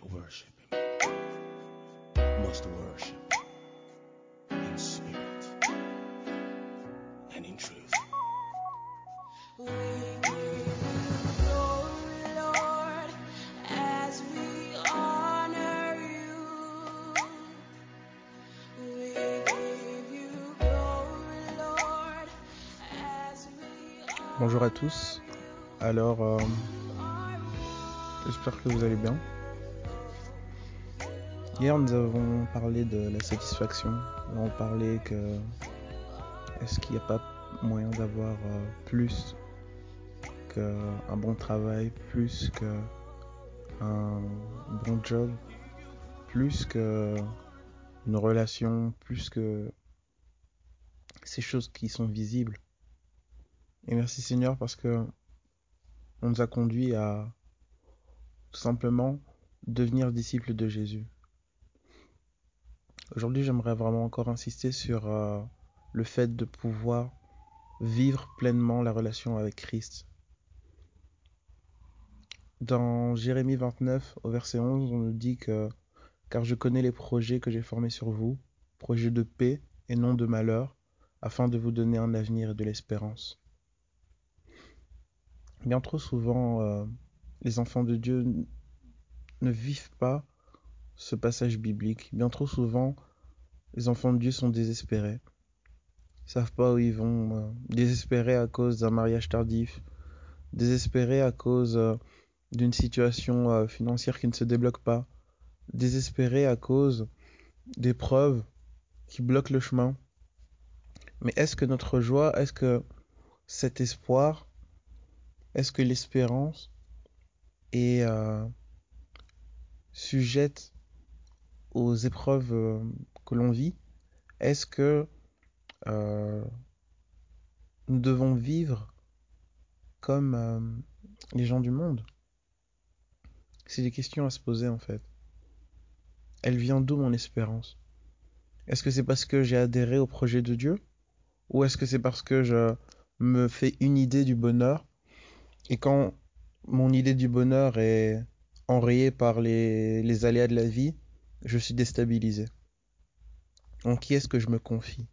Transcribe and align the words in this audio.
worship 0.00 0.48
must 2.16 2.66
worship 2.66 3.32
in 4.50 4.78
spirit 4.78 5.46
and 7.34 7.46
in 7.46 7.56
truth. 7.56 7.92
Bonjour 24.40 24.64
à 24.64 24.70
tous. 24.70 25.20
Alors, 25.80 26.20
euh, 26.20 26.38
j'espère 28.26 28.60
que 28.62 28.70
vous 28.70 28.82
allez 28.82 28.96
bien. 28.96 29.16
Hier, 31.60 31.78
nous 31.78 31.92
avons 31.92 32.46
parlé 32.46 32.84
de 32.84 33.10
la 33.10 33.20
satisfaction. 33.20 33.92
On 34.36 34.48
parlait 34.48 34.98
que 35.04 35.38
est-ce 36.60 36.80
qu'il 36.80 36.92
n'y 36.92 36.96
a 36.96 37.06
pas 37.06 37.20
moyen 37.62 37.90
d'avoir 37.90 38.36
euh, 38.46 38.66
plus 38.86 39.36
qu'un 40.48 41.16
bon 41.16 41.34
travail, 41.34 41.92
plus 42.08 42.50
qu'un 42.50 44.22
bon 44.84 45.04
job, 45.04 45.30
plus 46.28 46.64
que 46.64 47.16
une 48.06 48.16
relation, 48.16 48.94
plus 49.00 49.28
que 49.28 49.70
ces 51.22 51.42
choses 51.42 51.68
qui 51.68 51.88
sont 51.88 52.06
visibles. 52.06 52.56
Et 53.88 53.94
merci 53.94 54.22
Seigneur 54.22 54.56
parce 54.56 54.74
que 54.74 55.06
on 56.22 56.30
nous 56.30 56.40
a 56.40 56.46
conduit 56.46 56.94
à 56.94 57.30
tout 58.52 58.60
simplement 58.60 59.20
devenir 59.66 60.12
disciples 60.12 60.54
de 60.54 60.66
Jésus. 60.66 61.06
Aujourd'hui, 63.14 63.42
j'aimerais 63.42 63.74
vraiment 63.74 64.04
encore 64.04 64.28
insister 64.28 64.72
sur 64.72 65.06
euh, 65.06 65.42
le 65.92 66.02
fait 66.02 66.34
de 66.34 66.46
pouvoir 66.46 67.10
vivre 67.82 68.26
pleinement 68.38 68.82
la 68.82 68.90
relation 68.90 69.36
avec 69.36 69.56
Christ. 69.56 70.06
Dans 72.62 73.14
Jérémie 73.14 73.56
29, 73.56 74.18
au 74.22 74.30
verset 74.30 74.60
11, 74.60 74.92
on 74.92 74.98
nous 74.98 75.12
dit 75.12 75.36
que 75.36 75.68
car 76.30 76.44
je 76.44 76.54
connais 76.54 76.80
les 76.80 76.92
projets 76.92 77.38
que 77.38 77.50
j'ai 77.50 77.60
formés 77.60 77.90
sur 77.90 78.08
vous, 78.08 78.38
projets 78.78 79.10
de 79.10 79.22
paix 79.22 79.60
et 79.90 79.96
non 79.96 80.14
de 80.14 80.24
malheur, 80.24 80.74
afin 81.20 81.48
de 81.48 81.58
vous 81.58 81.70
donner 81.70 81.98
un 81.98 82.14
avenir 82.14 82.52
et 82.52 82.54
de 82.54 82.64
l'espérance. 82.64 83.42
Bien 85.66 85.82
trop 85.82 85.98
souvent, 85.98 86.62
euh, 86.62 86.86
les 87.42 87.58
enfants 87.58 87.84
de 87.84 87.96
Dieu 87.96 88.24
ne 89.42 89.50
vivent 89.50 89.90
pas 89.98 90.24
ce 90.96 91.16
passage 91.16 91.58
biblique. 91.58 92.10
Bien 92.12 92.28
trop 92.28 92.46
souvent, 92.46 92.96
les 93.74 93.88
enfants 93.88 94.12
de 94.12 94.18
Dieu 94.18 94.30
sont 94.30 94.48
désespérés. 94.48 95.20
Ils 96.26 96.30
savent 96.30 96.52
pas 96.52 96.72
où 96.72 96.78
ils 96.78 96.94
vont. 96.94 97.36
euh, 97.36 97.50
désespérés 97.68 98.36
à 98.36 98.46
cause 98.46 98.80
d'un 98.80 98.90
mariage 98.90 99.28
tardif. 99.28 99.82
Désespérés 100.52 101.22
à 101.22 101.32
cause 101.32 101.76
euh, 101.76 101.96
d'une 102.52 102.72
situation 102.72 103.50
euh, 103.50 103.66
financière 103.66 104.18
qui 104.20 104.28
ne 104.28 104.32
se 104.32 104.44
débloque 104.44 104.82
pas. 104.82 105.06
Désespérés 105.72 106.46
à 106.46 106.56
cause 106.56 107.08
d'épreuves 107.76 108.44
qui 109.06 109.22
bloquent 109.22 109.52
le 109.54 109.60
chemin. 109.60 109.96
Mais 111.20 111.32
est-ce 111.36 111.56
que 111.56 111.64
notre 111.64 112.00
joie, 112.00 112.38
est-ce 112.38 112.52
que 112.52 112.82
cet 113.46 113.80
espoir, 113.80 114.46
est-ce 115.54 115.72
que 115.72 115.82
l'espérance 115.82 116.70
est 117.72 118.04
sujette 119.92 120.72
aux 121.74 121.94
épreuves 121.94 122.52
euh, 122.52 122.80
que 123.26 123.34
l'on 123.34 123.50
vit 123.50 123.74
Est-ce 124.40 124.66
que 124.66 125.06
euh, 125.86 126.44
nous 127.88 127.98
devons 127.98 128.34
vivre 128.34 128.92
comme 130.00 130.34
euh, 130.34 130.60
les 131.34 131.44
gens 131.44 131.60
du 131.60 131.70
monde? 131.70 132.04
C'est 133.66 133.82
des 133.82 133.90
questions 133.90 134.26
à 134.26 134.30
se 134.30 134.40
poser 134.40 134.68
en 134.68 134.78
fait. 134.78 135.00
Elle 136.42 136.56
vient 136.56 136.80
d'où 136.80 136.96
mon 136.96 137.12
espérance? 137.12 137.78
Est-ce 138.66 138.82
que 138.82 138.90
c'est 138.90 139.04
parce 139.04 139.24
que 139.24 139.42
j'ai 139.42 139.56
adhéré 139.56 139.98
au 139.98 140.06
projet 140.06 140.42
de 140.42 140.54
Dieu? 140.54 140.78
Ou 141.48 141.64
est-ce 141.64 141.76
que 141.76 141.86
c'est 141.86 141.98
parce 141.98 142.22
que 142.22 142.42
je 142.42 142.74
me 143.18 143.48
fais 143.48 143.74
une 143.80 143.96
idée 143.96 144.24
du 144.24 144.34
bonheur? 144.34 144.86
Et 145.70 145.76
quand 145.76 146.14
mon 146.66 146.92
idée 146.92 147.14
du 147.14 147.28
bonheur 147.28 147.78
est 147.78 148.24
enrayée 148.68 149.10
par 149.10 149.40
les, 149.40 150.02
les 150.02 150.24
aléas 150.24 150.48
de 150.48 150.54
la 150.54 150.66
vie, 150.66 150.94
je 151.44 151.58
suis 151.58 151.74
déstabilisé. 151.74 152.46
En 153.84 153.96
qui 153.96 154.14
est-ce 154.14 154.28
que 154.28 154.38
je 154.38 154.48
me 154.48 154.58
confie? 154.58 155.06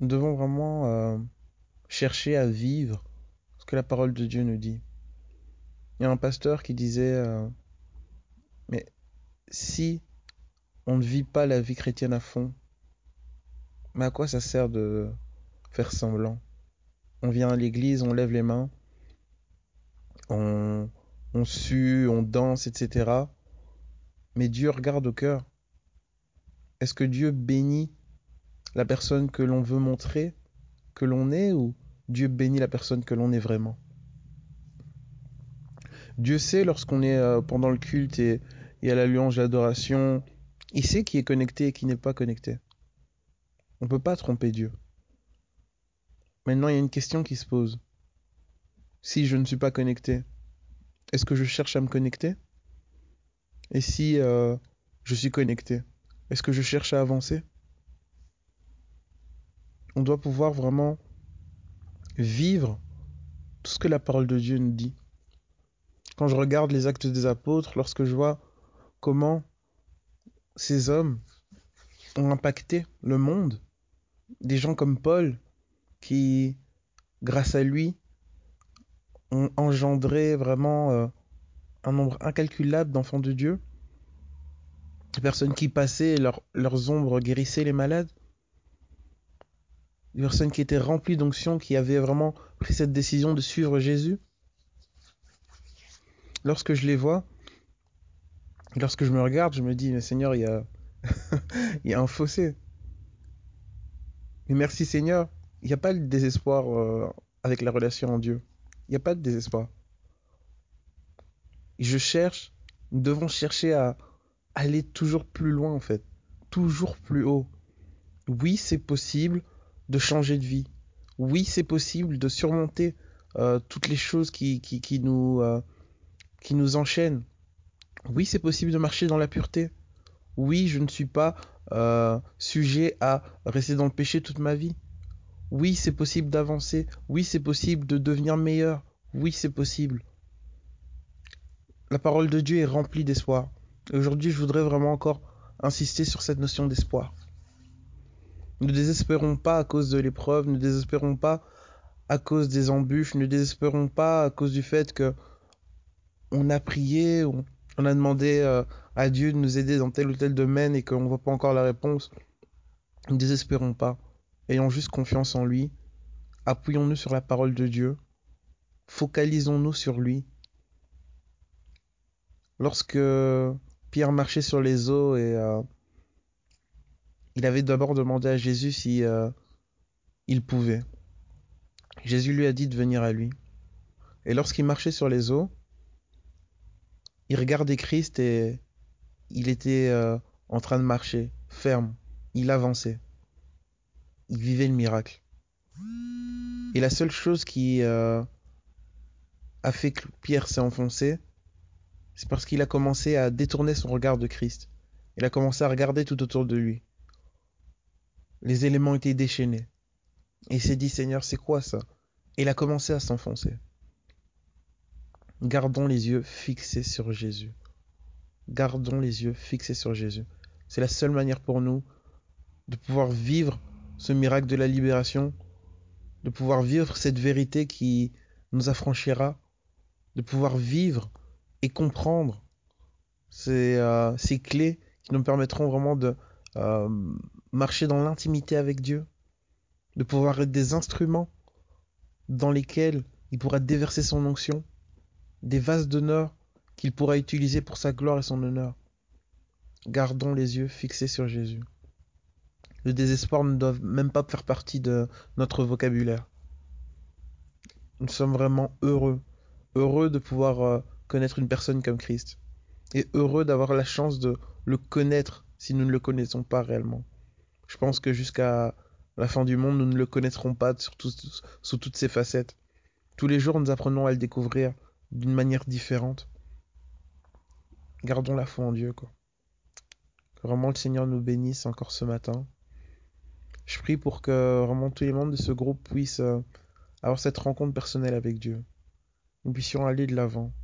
Nous 0.00 0.08
devons 0.08 0.34
vraiment 0.34 0.86
euh, 0.86 1.18
chercher 1.88 2.36
à 2.36 2.46
vivre 2.46 3.04
ce 3.58 3.64
que 3.64 3.76
la 3.76 3.82
parole 3.82 4.12
de 4.12 4.26
Dieu 4.26 4.42
nous 4.42 4.56
dit. 4.56 4.80
Il 5.98 6.04
y 6.04 6.06
a 6.06 6.10
un 6.10 6.16
pasteur 6.16 6.62
qui 6.62 6.74
disait, 6.74 7.14
euh, 7.14 7.48
mais 8.68 8.86
si 9.48 10.02
on 10.86 10.96
ne 10.96 11.02
vit 11.02 11.24
pas 11.24 11.46
la 11.46 11.60
vie 11.60 11.74
chrétienne 11.74 12.12
à 12.12 12.20
fond, 12.20 12.54
mais 13.94 14.04
à 14.04 14.10
quoi 14.10 14.28
ça 14.28 14.40
sert 14.40 14.68
de 14.68 15.10
faire 15.70 15.92
semblant? 15.92 16.40
On 17.22 17.30
vient 17.30 17.48
à 17.48 17.56
l'église, 17.56 18.02
on 18.02 18.12
lève 18.12 18.30
les 18.30 18.42
mains, 18.42 18.70
on, 21.38 21.44
sue, 21.44 22.08
on 22.08 22.22
danse, 22.22 22.66
etc. 22.66 23.10
Mais 24.34 24.48
Dieu 24.48 24.70
regarde 24.70 25.06
au 25.06 25.12
cœur. 25.12 25.44
Est-ce 26.80 26.94
que 26.94 27.04
Dieu 27.04 27.30
bénit 27.30 27.90
la 28.74 28.84
personne 28.84 29.30
que 29.30 29.42
l'on 29.42 29.62
veut 29.62 29.78
montrer 29.78 30.34
que 30.94 31.04
l'on 31.04 31.30
est 31.32 31.52
ou 31.52 31.74
Dieu 32.08 32.28
bénit 32.28 32.58
la 32.58 32.68
personne 32.68 33.04
que 33.04 33.14
l'on 33.14 33.32
est 33.32 33.38
vraiment? 33.38 33.78
Dieu 36.18 36.38
sait 36.38 36.64
lorsqu'on 36.64 37.02
est 37.02 37.16
euh, 37.16 37.40
pendant 37.40 37.70
le 37.70 37.78
culte 37.78 38.18
et, 38.18 38.40
et 38.82 38.90
à 38.90 38.94
la 38.96 39.06
louange, 39.06 39.36
l'adoration, 39.36 40.22
il 40.72 40.84
sait 40.84 41.04
qui 41.04 41.18
est 41.18 41.24
connecté 41.24 41.68
et 41.68 41.72
qui 41.72 41.86
n'est 41.86 41.96
pas 41.96 42.14
connecté. 42.14 42.58
On 43.80 43.84
ne 43.84 43.90
peut 43.90 44.00
pas 44.00 44.16
tromper 44.16 44.50
Dieu. 44.50 44.72
Maintenant, 46.46 46.68
il 46.68 46.74
y 46.74 46.76
a 46.76 46.80
une 46.80 46.90
question 46.90 47.22
qui 47.22 47.36
se 47.36 47.46
pose. 47.46 47.78
Si 49.02 49.26
je 49.26 49.36
ne 49.36 49.44
suis 49.44 49.56
pas 49.56 49.70
connecté, 49.70 50.24
est-ce 51.12 51.24
que 51.24 51.34
je 51.34 51.44
cherche 51.44 51.76
à 51.76 51.80
me 51.80 51.88
connecter? 51.88 52.36
Et 53.70 53.80
si 53.80 54.18
euh, 54.18 54.56
je 55.04 55.14
suis 55.14 55.30
connecté, 55.30 55.82
est-ce 56.30 56.42
que 56.42 56.52
je 56.52 56.62
cherche 56.62 56.92
à 56.92 57.00
avancer? 57.00 57.42
On 59.96 60.02
doit 60.02 60.20
pouvoir 60.20 60.52
vraiment 60.52 60.98
vivre 62.16 62.80
tout 63.62 63.72
ce 63.72 63.78
que 63.78 63.88
la 63.88 63.98
parole 63.98 64.26
de 64.26 64.38
Dieu 64.38 64.58
nous 64.58 64.72
dit. 64.72 64.94
Quand 66.16 66.28
je 66.28 66.36
regarde 66.36 66.72
les 66.72 66.86
actes 66.86 67.06
des 67.06 67.26
apôtres, 67.26 67.72
lorsque 67.76 68.04
je 68.04 68.14
vois 68.14 68.40
comment 69.00 69.42
ces 70.56 70.88
hommes 70.88 71.20
ont 72.16 72.30
impacté 72.30 72.86
le 73.02 73.18
monde, 73.18 73.60
des 74.40 74.58
gens 74.58 74.74
comme 74.74 74.98
Paul, 74.98 75.38
qui, 76.00 76.56
grâce 77.22 77.54
à 77.54 77.62
lui, 77.62 77.96
ont 79.30 79.50
engendré 79.56 80.36
vraiment 80.36 80.90
euh, 80.92 81.06
un 81.84 81.92
nombre 81.92 82.16
incalculable 82.20 82.90
d'enfants 82.90 83.20
de 83.20 83.32
Dieu, 83.32 83.60
des 85.14 85.20
personnes 85.20 85.54
qui 85.54 85.68
passaient, 85.68 86.16
leurs 86.54 86.90
ombres 86.90 87.20
guérissaient 87.20 87.64
les 87.64 87.72
malades, 87.72 88.10
des 90.14 90.22
personnes 90.22 90.50
qui 90.50 90.60
étaient 90.60 90.78
remplies 90.78 91.16
d'onction, 91.16 91.58
qui 91.58 91.76
avaient 91.76 91.98
vraiment 91.98 92.34
pris 92.58 92.74
cette 92.74 92.92
décision 92.92 93.34
de 93.34 93.40
suivre 93.40 93.78
Jésus. 93.78 94.18
Lorsque 96.44 96.74
je 96.74 96.86
les 96.86 96.96
vois, 96.96 97.24
lorsque 98.76 99.04
je 99.04 99.12
me 99.12 99.20
regarde, 99.20 99.54
je 99.54 99.62
me 99.62 99.74
dis, 99.74 99.92
mais 99.92 100.00
Seigneur, 100.00 100.34
il 100.34 100.42
y 101.84 101.94
a, 101.94 102.00
un 102.00 102.06
fossé. 102.06 102.56
Mais 104.48 104.54
merci 104.54 104.86
Seigneur, 104.86 105.28
il 105.62 105.68
n'y 105.68 105.74
a 105.74 105.78
pas 105.78 105.92
de 105.92 105.98
désespoir 105.98 106.72
euh, 106.72 107.10
avec 107.42 107.60
la 107.60 107.70
relation 107.70 108.08
en 108.08 108.18
Dieu. 108.18 108.40
Il 108.88 108.92
n'y 108.92 108.96
a 108.96 109.00
pas 109.00 109.14
de 109.14 109.20
désespoir. 109.20 109.68
Je 111.78 111.98
cherche, 111.98 112.52
nous 112.90 113.00
devons 113.00 113.28
chercher 113.28 113.74
à 113.74 113.96
aller 114.54 114.82
toujours 114.82 115.24
plus 115.24 115.52
loin 115.52 115.72
en 115.72 115.80
fait, 115.80 116.02
toujours 116.50 116.96
plus 116.96 117.24
haut. 117.24 117.46
Oui, 118.28 118.56
c'est 118.56 118.78
possible 118.78 119.42
de 119.88 119.98
changer 119.98 120.38
de 120.38 120.44
vie. 120.44 120.66
Oui, 121.18 121.44
c'est 121.44 121.62
possible 121.62 122.18
de 122.18 122.28
surmonter 122.28 122.96
euh, 123.36 123.60
toutes 123.68 123.88
les 123.88 123.96
choses 123.96 124.30
euh, 124.30 125.60
qui 126.40 126.54
nous 126.54 126.76
enchaînent. 126.76 127.22
Oui, 128.08 128.24
c'est 128.24 128.38
possible 128.38 128.72
de 128.72 128.78
marcher 128.78 129.06
dans 129.06 129.18
la 129.18 129.28
pureté. 129.28 129.70
Oui, 130.36 130.68
je 130.68 130.78
ne 130.78 130.88
suis 130.88 131.06
pas 131.06 131.36
euh, 131.72 132.18
sujet 132.38 132.96
à 133.00 133.22
rester 133.44 133.74
dans 133.74 133.84
le 133.84 133.90
péché 133.90 134.20
toute 134.20 134.38
ma 134.38 134.54
vie. 134.54 134.74
Oui, 135.50 135.74
c'est 135.74 135.92
possible 135.92 136.28
d'avancer. 136.28 136.86
Oui, 137.08 137.24
c'est 137.24 137.40
possible 137.40 137.86
de 137.86 137.98
devenir 137.98 138.36
meilleur. 138.36 138.84
Oui, 139.14 139.32
c'est 139.32 139.50
possible. 139.50 140.02
la 141.90 141.98
parole 141.98 142.28
de 142.28 142.40
Dieu 142.40 142.58
est 142.58 142.66
remplie 142.66 143.04
d'espoir. 143.04 143.48
Aujourd'hui, 143.94 144.30
je 144.30 144.38
voudrais 144.38 144.62
vraiment 144.62 144.92
encore 144.92 145.22
insister 145.62 146.04
sur 146.04 146.20
cette 146.20 146.38
notion 146.38 146.66
d'espoir. 146.66 147.14
Ne 148.60 148.70
désespérons 148.72 149.36
pas 149.36 149.58
à 149.58 149.64
cause 149.64 149.88
de 149.88 149.98
l'épreuve, 149.98 150.48
ne 150.48 150.58
désespérons 150.58 151.16
pas 151.16 151.42
à 152.08 152.18
cause 152.18 152.48
des 152.48 152.68
embûches, 152.68 153.14
ne 153.14 153.24
désespérons 153.24 153.88
pas 153.88 154.24
à 154.24 154.30
cause 154.30 154.52
du 154.52 154.62
fait 154.62 154.92
que 154.92 155.14
on 156.30 156.50
a 156.50 156.60
prié, 156.60 157.24
on, 157.24 157.44
a 157.78 157.94
demandé 157.94 158.40
euh, 158.40 158.64
à 158.96 159.08
Dieu 159.08 159.32
de 159.32 159.38
nous 159.38 159.56
aider 159.56 159.78
dans 159.78 159.90
tel 159.90 160.08
ou 160.08 160.14
tel 160.14 160.34
domaine 160.34 160.76
et 160.76 160.82
qu'on 160.82 161.00
ne 161.00 161.08
voit 161.08 161.22
pas 161.22 161.30
encore 161.30 161.54
la 161.54 161.62
réponse. 161.62 162.10
Ne 163.08 163.16
désespérons 163.16 163.72
pas. 163.72 163.96
Ayons 164.48 164.70
juste 164.70 164.88
confiance 164.88 165.34
en 165.34 165.44
lui. 165.44 165.70
Appuyons-nous 166.46 166.96
sur 166.96 167.12
la 167.12 167.20
parole 167.20 167.54
de 167.54 167.66
Dieu. 167.66 167.98
Focalisons-nous 168.86 169.74
sur 169.74 170.00
lui. 170.00 170.24
Lorsque 172.58 172.98
Pierre 173.90 174.12
marchait 174.12 174.42
sur 174.42 174.60
les 174.60 174.90
eaux 174.90 175.16
et 175.16 175.36
euh, 175.36 175.62
il 177.36 177.46
avait 177.46 177.62
d'abord 177.62 177.94
demandé 177.94 178.28
à 178.28 178.36
Jésus 178.36 178.72
si 178.72 179.04
euh, 179.04 179.30
il 180.26 180.42
pouvait. 180.42 180.82
Jésus 182.04 182.32
lui 182.32 182.46
a 182.46 182.52
dit 182.52 182.68
de 182.68 182.76
venir 182.76 183.02
à 183.02 183.12
lui. 183.12 183.30
Et 184.24 184.34
lorsqu'il 184.34 184.64
marchait 184.64 184.90
sur 184.90 185.08
les 185.08 185.30
eaux, 185.30 185.50
il 187.28 187.36
regardait 187.36 187.76
Christ 187.76 188.18
et 188.18 188.60
il 189.30 189.48
était 189.48 189.88
euh, 189.88 190.18
en 190.48 190.60
train 190.60 190.78
de 190.78 190.84
marcher, 190.84 191.30
ferme. 191.48 191.94
Il 192.34 192.50
avançait. 192.50 192.98
Il 194.28 194.38
vivait 194.38 194.68
le 194.68 194.74
miracle. 194.74 195.22
Et 196.74 196.80
la 196.80 196.90
seule 196.90 197.10
chose 197.10 197.44
qui 197.44 197.82
euh, 197.82 198.22
a 199.62 199.72
fait 199.72 199.92
que 199.92 200.06
Pierre 200.22 200.48
s'est 200.48 200.60
enfoncé, 200.60 201.18
c'est 202.14 202.28
parce 202.28 202.44
qu'il 202.44 202.60
a 202.62 202.66
commencé 202.66 203.16
à 203.16 203.30
détourner 203.30 203.74
son 203.74 203.88
regard 203.88 204.18
de 204.18 204.26
Christ. 204.26 204.68
Il 205.16 205.24
a 205.24 205.30
commencé 205.30 205.64
à 205.64 205.68
regarder 205.68 206.04
tout 206.04 206.22
autour 206.22 206.46
de 206.46 206.56
lui. 206.56 206.82
Les 208.42 208.66
éléments 208.66 208.94
étaient 208.94 209.14
déchaînés. 209.14 209.66
Et 210.50 210.56
il 210.56 210.62
s'est 210.62 210.76
dit, 210.76 210.88
Seigneur, 210.88 211.24
c'est 211.24 211.36
quoi 211.36 211.60
ça? 211.60 211.78
Et 212.36 212.42
il 212.42 212.48
a 212.48 212.54
commencé 212.54 212.92
à 212.92 213.00
s'enfoncer. 213.00 213.56
Gardons 215.42 215.86
les 215.86 216.08
yeux 216.08 216.22
fixés 216.22 216.82
sur 216.82 217.12
Jésus. 217.12 217.52
Gardons 218.48 219.00
les 219.00 219.24
yeux 219.24 219.32
fixés 219.32 219.74
sur 219.74 219.94
Jésus. 219.94 220.24
C'est 220.68 220.80
la 220.80 220.88
seule 220.88 221.10
manière 221.10 221.40
pour 221.40 221.60
nous 221.60 221.82
de 222.68 222.76
pouvoir 222.76 223.08
vivre 223.08 223.60
ce 223.98 224.12
miracle 224.12 224.46
de 224.46 224.56
la 224.56 224.66
libération, 224.66 225.34
de 226.24 226.30
pouvoir 226.30 226.62
vivre 226.62 226.96
cette 226.96 227.18
vérité 227.18 227.66
qui 227.66 228.12
nous 228.52 228.68
affranchira, 228.68 229.38
de 230.16 230.22
pouvoir 230.22 230.56
vivre 230.56 231.10
et 231.62 231.68
comprendre 231.68 232.42
ces, 233.30 233.76
euh, 233.76 234.16
clés 234.42 234.78
qui 235.02 235.12
nous 235.12 235.22
permettront 235.22 235.68
vraiment 235.68 235.96
de 235.96 236.16
euh, 236.56 236.88
marcher 237.52 237.86
dans 237.86 238.02
l'intimité 238.02 238.56
avec 238.56 238.80
Dieu, 238.80 239.04
de 239.96 240.04
pouvoir 240.04 240.40
être 240.40 240.50
des 240.50 240.74
instruments 240.74 241.28
dans 242.28 242.50
lesquels 242.50 243.04
il 243.32 243.38
pourra 243.38 243.58
déverser 243.58 244.02
son 244.02 244.24
onction, 244.24 244.64
des 245.42 245.58
vases 245.58 245.88
d'honneur 245.88 246.34
qu'il 246.76 246.92
pourra 246.92 247.18
utiliser 247.18 247.60
pour 247.60 247.76
sa 247.76 247.92
gloire 247.92 248.18
et 248.18 248.22
son 248.22 248.42
honneur. 248.42 248.74
Gardons 249.86 250.34
les 250.34 250.56
yeux 250.56 250.68
fixés 250.68 251.08
sur 251.08 251.28
Jésus. 251.28 251.62
Le 252.84 252.92
désespoir 252.92 253.44
ne 253.44 253.56
doit 253.56 253.74
même 253.82 254.10
pas 254.10 254.24
faire 254.28 254.44
partie 254.44 254.80
de 254.80 255.08
notre 255.36 255.64
vocabulaire. 255.64 256.28
Nous 258.00 258.08
sommes 258.08 258.32
vraiment 258.32 258.76
heureux, 258.82 259.20
heureux 259.74 260.10
de 260.10 260.18
pouvoir 260.18 260.60
euh, 260.62 260.80
connaître 261.08 261.38
une 261.38 261.48
personne 261.48 261.82
comme 261.82 261.98
Christ, 261.98 262.38
et 262.94 263.06
heureux 263.14 263.44
d'avoir 263.44 263.74
la 263.74 263.84
chance 263.84 264.20
de 264.20 264.36
le 264.64 264.78
connaître 264.78 265.44
si 265.58 265.74
nous 265.74 265.84
ne 265.84 265.90
le 265.90 265.98
connaissons 265.98 266.44
pas 266.44 266.62
réellement. 266.62 267.04
Je 267.66 267.76
pense 267.76 268.00
que 268.00 268.12
jusqu'à 268.12 268.74
la 269.16 269.26
fin 269.26 269.44
du 269.44 269.56
monde, 269.56 269.78
nous 269.78 269.86
ne 269.86 269.96
le 269.96 270.06
connaîtrons 270.06 270.54
pas 270.54 270.74
sous 270.78 271.76
toutes 271.76 271.96
ses 271.96 272.08
facettes. 272.08 272.56
Tous 273.16 273.26
les 273.26 273.40
jours, 273.40 273.58
nous 273.58 273.70
apprenons 273.70 274.06
à 274.06 274.12
le 274.12 274.16
découvrir 274.16 274.72
d'une 275.10 275.34
manière 275.34 275.64
différente. 275.66 276.28
Gardons 278.04 278.36
la 278.36 278.46
foi 278.46 278.64
en 278.66 278.72
Dieu, 278.72 278.92
quoi. 278.92 279.12
Que 280.36 280.46
vraiment 280.46 280.68
le 280.68 280.76
Seigneur 280.76 281.06
nous 281.06 281.20
bénisse 281.20 281.66
encore 281.66 281.90
ce 281.90 282.04
matin. 282.04 282.46
Je 283.68 283.78
prie 283.80 283.98
pour 283.98 284.22
que 284.22 284.64
vraiment 284.64 284.90
tous 284.90 285.04
les 285.04 285.12
membres 285.12 285.30
de 285.30 285.36
ce 285.36 285.52
groupe 285.52 285.86
puissent 285.90 286.20
euh, 286.20 286.40
avoir 287.02 287.18
cette 287.18 287.36
rencontre 287.36 287.74
personnelle 287.74 288.14
avec 288.14 288.38
Dieu. 288.38 288.64
Nous 289.44 289.52
puissions 289.52 289.86
aller 289.86 290.06
de 290.06 290.16
l'avant. 290.16 290.54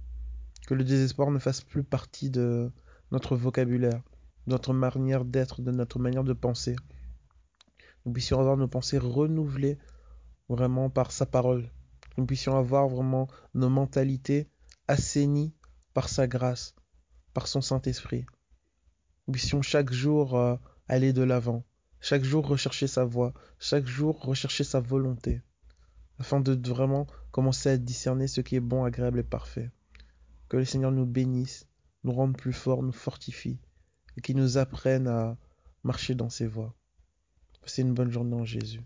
Que 0.66 0.72
le 0.72 0.84
désespoir 0.84 1.30
ne 1.30 1.38
fasse 1.38 1.60
plus 1.60 1.84
partie 1.84 2.30
de 2.30 2.72
notre 3.12 3.36
vocabulaire, 3.36 4.00
de 4.46 4.52
notre 4.52 4.72
manière 4.72 5.26
d'être, 5.26 5.60
de 5.60 5.70
notre 5.70 5.98
manière 5.98 6.24
de 6.24 6.32
penser. 6.32 6.76
Nous 8.06 8.12
puissions 8.14 8.40
avoir 8.40 8.56
nos 8.56 8.68
pensées 8.68 8.96
renouvelées 8.96 9.76
vraiment 10.48 10.88
par 10.88 11.12
sa 11.12 11.26
parole. 11.26 11.70
Nous 12.16 12.24
puissions 12.24 12.56
avoir 12.56 12.88
vraiment 12.88 13.28
nos 13.52 13.68
mentalités 13.68 14.48
assainies 14.88 15.52
par 15.92 16.08
sa 16.08 16.26
grâce, 16.26 16.74
par 17.34 17.48
son 17.48 17.60
Saint-Esprit. 17.60 18.24
Nous 19.26 19.32
puissions 19.32 19.60
chaque 19.60 19.92
jour 19.92 20.38
euh, 20.38 20.56
aller 20.88 21.12
de 21.12 21.22
l'avant, 21.22 21.66
chaque 22.04 22.22
jour 22.22 22.46
rechercher 22.46 22.86
sa 22.86 23.06
voie, 23.06 23.32
chaque 23.58 23.86
jour 23.86 24.22
rechercher 24.22 24.62
sa 24.62 24.78
volonté, 24.78 25.40
afin 26.18 26.38
de 26.38 26.68
vraiment 26.68 27.06
commencer 27.30 27.70
à 27.70 27.78
discerner 27.78 28.26
ce 28.26 28.42
qui 28.42 28.56
est 28.56 28.60
bon, 28.60 28.84
agréable 28.84 29.20
et 29.20 29.22
parfait. 29.22 29.70
Que 30.50 30.58
le 30.58 30.66
Seigneur 30.66 30.92
nous 30.92 31.06
bénisse, 31.06 31.66
nous 32.02 32.12
rende 32.12 32.36
plus 32.36 32.52
forts, 32.52 32.82
nous 32.82 32.92
fortifie, 32.92 33.58
et 34.18 34.20
qu'il 34.20 34.36
nous 34.36 34.58
apprenne 34.58 35.08
à 35.08 35.38
marcher 35.82 36.14
dans 36.14 36.28
ses 36.28 36.46
voies. 36.46 36.74
Passez 37.62 37.80
une 37.80 37.94
bonne 37.94 38.10
journée 38.10 38.36
en 38.36 38.44
Jésus. 38.44 38.82